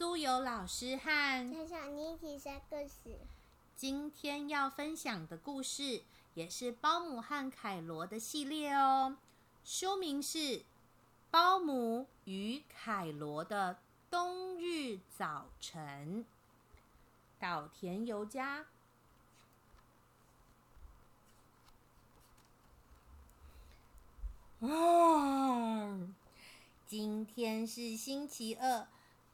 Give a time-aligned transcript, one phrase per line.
[0.00, 3.20] 苏有老师和小小妮一起说故事。
[3.76, 9.18] 今天要分享的故事也是包姆和凯罗的系列哦。
[9.62, 10.38] 书名是
[11.30, 13.76] 《包姆与凯罗的
[14.10, 16.24] 冬日早晨》。
[17.38, 18.64] 岛田由佳。
[24.60, 25.98] 啊，
[26.86, 28.88] 今天是星期二，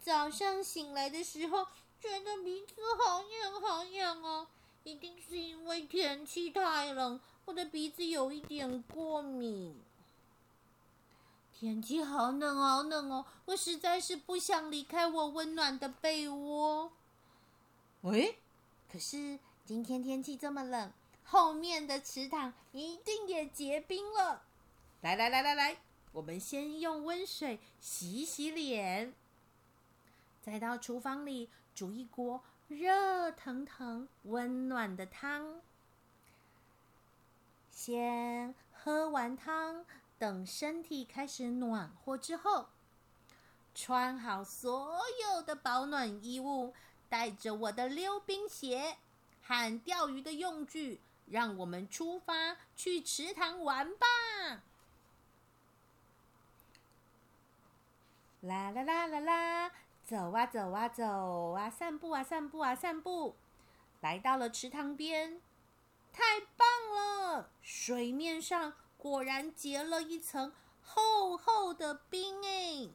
[0.07, 1.67] 早上醒来的时候，
[2.01, 4.47] 觉得鼻子好痒好痒哦，
[4.85, 9.75] 一定是因为天气太冷，我的鼻子有一点过敏。
[11.53, 16.93] 天气好冷好冷哦，我实在是不想离开我温暖的被窝。
[18.03, 18.39] 喂，
[18.89, 20.93] 可是今天天气这么冷，
[21.25, 24.45] 后面的池塘一定也结冰了。
[25.01, 25.79] 来来来来来，
[26.13, 29.13] 我们先用温水洗洗脸，
[30.47, 35.61] 再到厨房里煮一锅热腾腾、温暖的汤。
[37.73, 39.85] 先喝完汤，
[40.21, 42.69] 等身体开始暖和之后，
[43.75, 46.73] 穿好所有的保暖衣物，
[47.09, 48.99] 带着我的溜冰鞋
[49.43, 54.07] 和钓鱼的用具，让我们出发去池塘玩吧！
[58.43, 59.73] 啦啦啦啦啦，
[60.07, 63.35] 走啊走啊走啊，散步啊散步啊散步，
[64.01, 65.41] 来到了池塘边，
[66.13, 67.51] 太棒了！
[67.61, 72.89] 水面上果然结了一层厚厚的冰哎。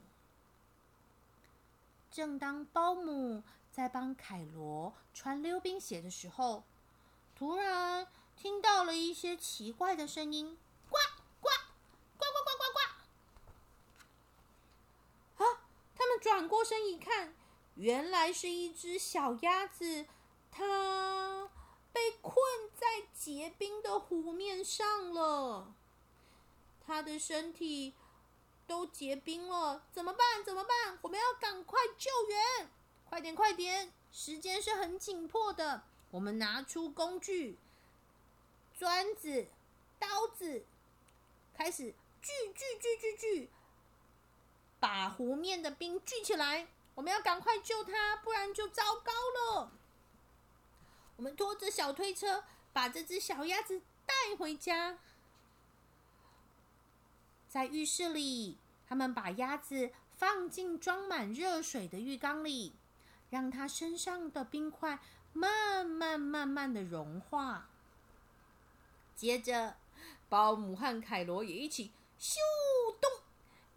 [2.10, 6.64] 正当包姆在帮凯罗穿溜冰鞋的时候，
[7.36, 10.58] 突然听到了一些奇怪的声音。
[16.52, 17.34] 过身一看，
[17.76, 20.06] 原来是一只小鸭子，
[20.52, 21.50] 它
[21.94, 22.36] 被困
[22.76, 25.74] 在结冰的湖面上了。
[26.86, 27.94] 它的身体
[28.68, 30.44] 都结冰了，怎么办？
[30.44, 31.00] 怎么办？
[31.04, 32.70] 我们要赶快救援！
[33.06, 33.94] 快点，快点！
[34.12, 37.58] 时间是很紧迫的，我们拿出工具，
[38.78, 39.48] 砖子、
[39.98, 40.66] 刀子，
[41.54, 43.50] 开始锯锯锯锯锯。
[44.82, 49.72] 把湖面的冰聚起来，我们要赶快救它，不然就糟糕了。
[51.18, 52.44] 我们拖着小推车，
[52.74, 54.98] 把这只小鸭子带回家。
[57.48, 62.74] 在浴室里，他们把鸭子放进装满热水的浴缸里，
[63.30, 65.00] 让它身上的冰块
[65.32, 67.70] 慢慢慢慢的融化。
[69.16, 69.76] 接着，
[70.28, 72.38] 保姆和凯罗也一起咻
[73.00, 73.21] 咚。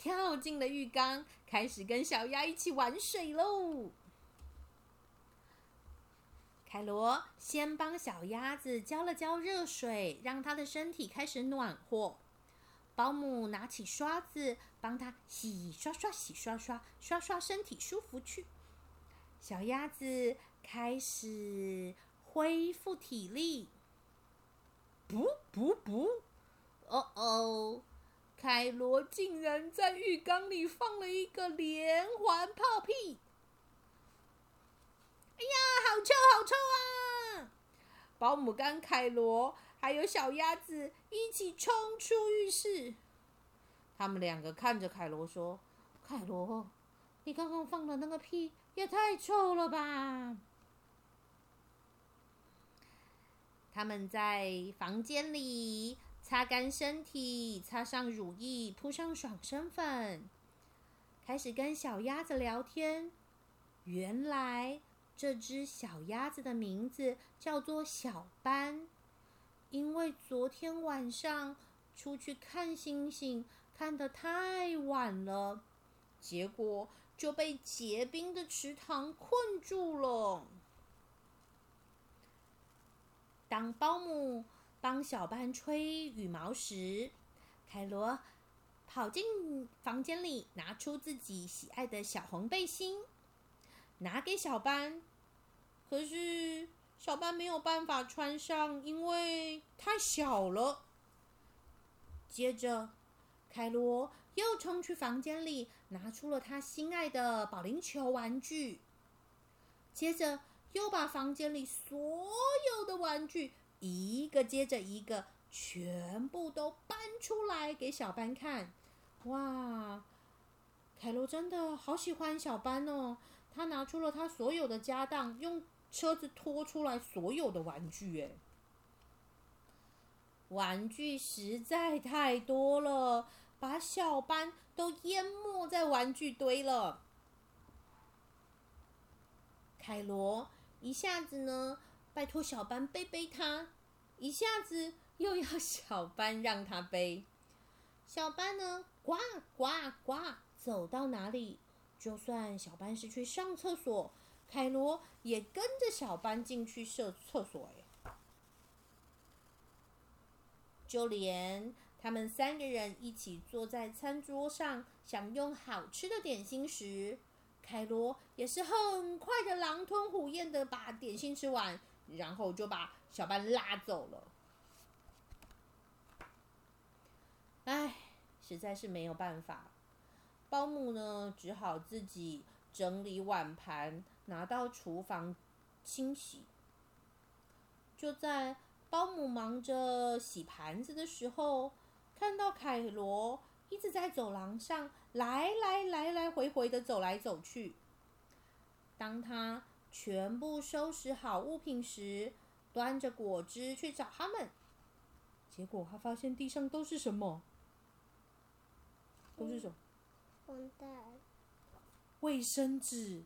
[0.05, 3.91] 跳进了浴缸，开始跟小鸭一起玩水喽。
[6.67, 12.19] 凯罗先帮小鸭子浇了浇热水，让它的身体开始暖和。
[12.95, 18.45] 保姆拿起刷子，帮它洗刷刷、洗刷刷、刷刷身体，舒服去。
[19.41, 21.95] 小鸭子开始
[22.27, 23.69] 恢复体力。
[25.09, 26.11] 不不不！
[26.89, 27.83] 哦哦！
[28.65, 33.19] 凯罗竟然在浴缸里放了一个连环泡屁！
[35.37, 35.53] 哎呀，
[35.87, 36.55] 好臭，好臭
[37.43, 37.51] 啊！
[38.19, 42.95] 保姆跟凯罗还有小鸭子一起冲出浴室。
[43.99, 45.61] 他们两个看着凯罗说
[46.09, 46.67] ：“凯罗，
[47.25, 50.39] 你刚刚放的那个屁也太臭了吧！”
[53.75, 55.99] 他们在房间里。
[56.35, 60.29] 擦干身体，擦上乳液，铺上爽身粉，
[61.25, 63.13] 开始跟小鸭子聊天。
[63.85, 64.81] 原来
[65.17, 68.89] 这只小鸭子的名字叫做小斑，
[69.71, 71.55] 因为昨天晚上
[71.95, 73.45] 出去看星星
[73.79, 75.63] 看得太晚了，
[76.21, 80.43] 结果就被结冰的池塘困住了。
[83.49, 84.45] 当保姆。
[84.85, 87.11] 帮小班吹羽毛时，
[87.67, 88.19] 凯罗
[88.87, 93.01] 跑进房间里，拿出自己喜爱的小红背心，
[94.01, 95.01] 拿给小班。
[95.89, 100.83] 可是小班没有办法穿上，因为太小了。
[102.29, 102.91] 接着，
[103.49, 108.81] 凯罗又冲去房间里，拿出了他心爱的保龄球玩具。
[109.95, 110.41] 接着，
[110.75, 113.55] 又把房间里所有的玩具。
[113.85, 118.73] 一个接着一个，全部都搬出来给小班看。
[119.25, 120.03] 哇，
[120.99, 123.19] 凯罗真的好喜欢小班哦！
[123.55, 128.23] 他拿出了他所有的家当，用车子拖出来所有的玩具。
[128.23, 128.31] 哎，
[130.49, 133.29] 玩具实在太多了，
[133.61, 137.03] 把小班都淹没在玩具堆了。
[139.79, 140.49] 凯罗
[140.81, 141.79] 一下子呢，
[142.13, 143.69] 拜托小班背背他，
[144.25, 147.25] 一下子又要小班让他背。
[148.07, 149.19] 小班呢，呱
[149.55, 149.67] 呱
[150.03, 150.15] 呱，
[150.57, 151.59] 走到哪里，
[151.99, 154.11] 就算小班是去上厕所，
[154.51, 157.69] 凯罗也跟着小班进去上厕所。
[158.05, 158.13] 哎，
[160.89, 167.19] 就连他们三个人一起坐在餐桌上享用好吃的点心时，
[167.61, 171.79] 凯罗也是很快的狼吞虎咽的把点心吃完，
[172.13, 174.25] 然后就把小班拉走了。
[177.65, 177.95] 唉，
[178.47, 179.65] 实在是没有办法，
[180.51, 185.35] 保姆呢只好自己整理碗盘，拿到厨房
[185.83, 186.43] 清洗。
[187.97, 188.57] 就在
[188.91, 191.73] 保姆忙着洗盘子的时候，
[192.19, 197.75] 看到凯罗一直在走廊上来来来来回回的走来走去。
[198.99, 199.63] 当他
[199.97, 202.33] 全部收拾好物品时，
[202.73, 204.51] 端着果汁去找他们，
[205.49, 207.41] 结果他发现地上都是什么？
[209.37, 209.77] 都是什么？
[210.47, 210.91] 完蛋！
[212.21, 213.23] 卫生纸。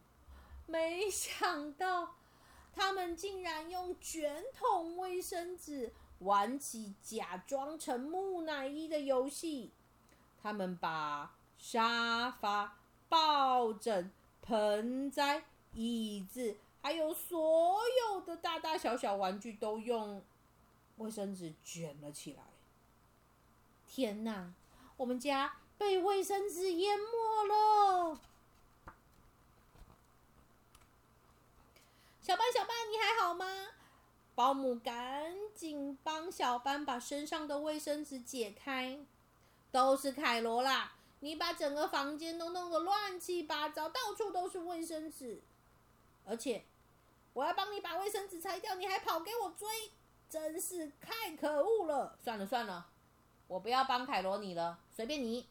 [0.67, 2.17] 没想到，
[2.75, 9.73] 他们竟然用卷筒卫生纸玩起假装成木乃伊的游戏。
[10.43, 12.77] 他们把沙发、
[13.09, 14.13] 抱枕、
[14.43, 15.45] 盆栽、
[15.79, 17.81] 椅子，还有所
[18.11, 20.23] 有的大大小小玩具，都用
[20.97, 22.43] 卫生纸卷了起来。
[23.87, 24.53] 天哪！
[24.97, 25.57] 我们家。
[25.79, 28.21] 被卫生纸淹没了，
[32.21, 33.47] 小班，小班，你还好吗？
[34.35, 38.99] 保姆赶紧帮小班把身上的卫生纸解开。
[39.71, 40.95] 都是凯罗啦！
[41.21, 45.41] 你把整个房间都弄得乱七八糟，到处都是卫生纸。
[46.29, 46.63] 而且
[47.33, 49.67] 我要帮你把卫生纸拆掉，你还跑给我追，
[50.29, 52.17] 真是太可恶了！
[52.23, 52.87] 算了算了，
[53.47, 55.47] 我不要帮凯罗你了，随便你。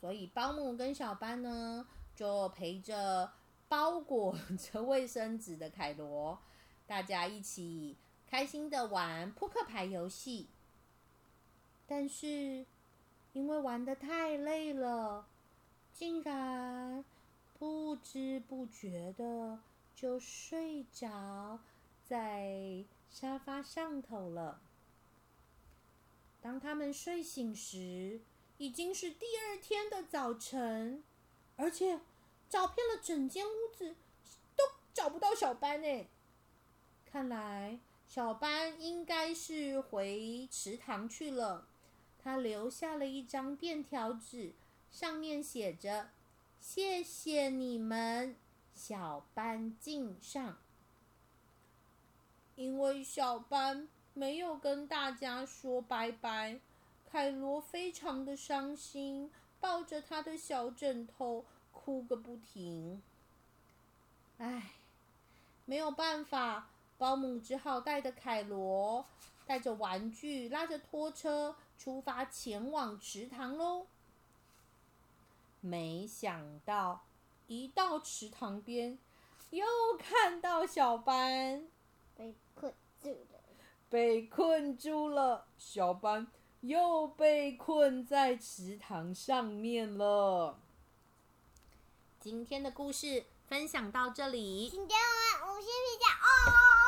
[0.00, 3.32] 所以，保姆跟小班呢，就陪着
[3.70, 6.38] 包裹着卫生纸的凯罗，
[6.86, 7.96] 大家一起
[8.30, 10.48] 开心的玩扑克牌游戏。
[11.86, 12.66] 但是，
[13.32, 15.26] 因为玩的太累了，
[15.94, 17.02] 竟然
[17.64, 19.58] 不知不觉的
[19.96, 21.58] 就睡着
[22.06, 24.60] 在沙发上头了。
[26.42, 28.20] 当他们睡醒时，
[28.58, 31.02] 已经是第二天的早晨，
[31.56, 32.00] 而且
[32.50, 33.94] 找遍了整间屋子，
[34.54, 36.04] 都找不到小班哎。
[37.10, 41.66] 看来小班应该是回池塘去了。
[42.22, 44.52] 他留下了一张便条纸，
[44.92, 46.10] 上面写着
[46.66, 48.36] ：“谢谢你们，
[48.74, 50.56] 小班敬上。”
[52.56, 56.58] 因为小班没有跟大家说拜拜。
[57.04, 59.30] 凯罗非常的伤心，
[59.60, 63.02] 抱着他的小枕头哭个不停。
[64.38, 64.72] 唉，
[65.66, 69.04] 没有办法，保姆只好带着凯罗，
[69.46, 73.86] 带着玩具，拉着拖车出发前往池塘喽。
[75.64, 77.06] 没想到，
[77.46, 78.98] 一到池塘边，
[79.48, 79.64] 又
[79.98, 81.66] 看到小班
[82.14, 83.40] 被困住了，
[83.88, 86.26] 被困住了，小班。
[86.60, 90.58] 又被困在池塘上面了。
[92.18, 96.83] 今天的故事分享到这里，请给我们五星评价哦。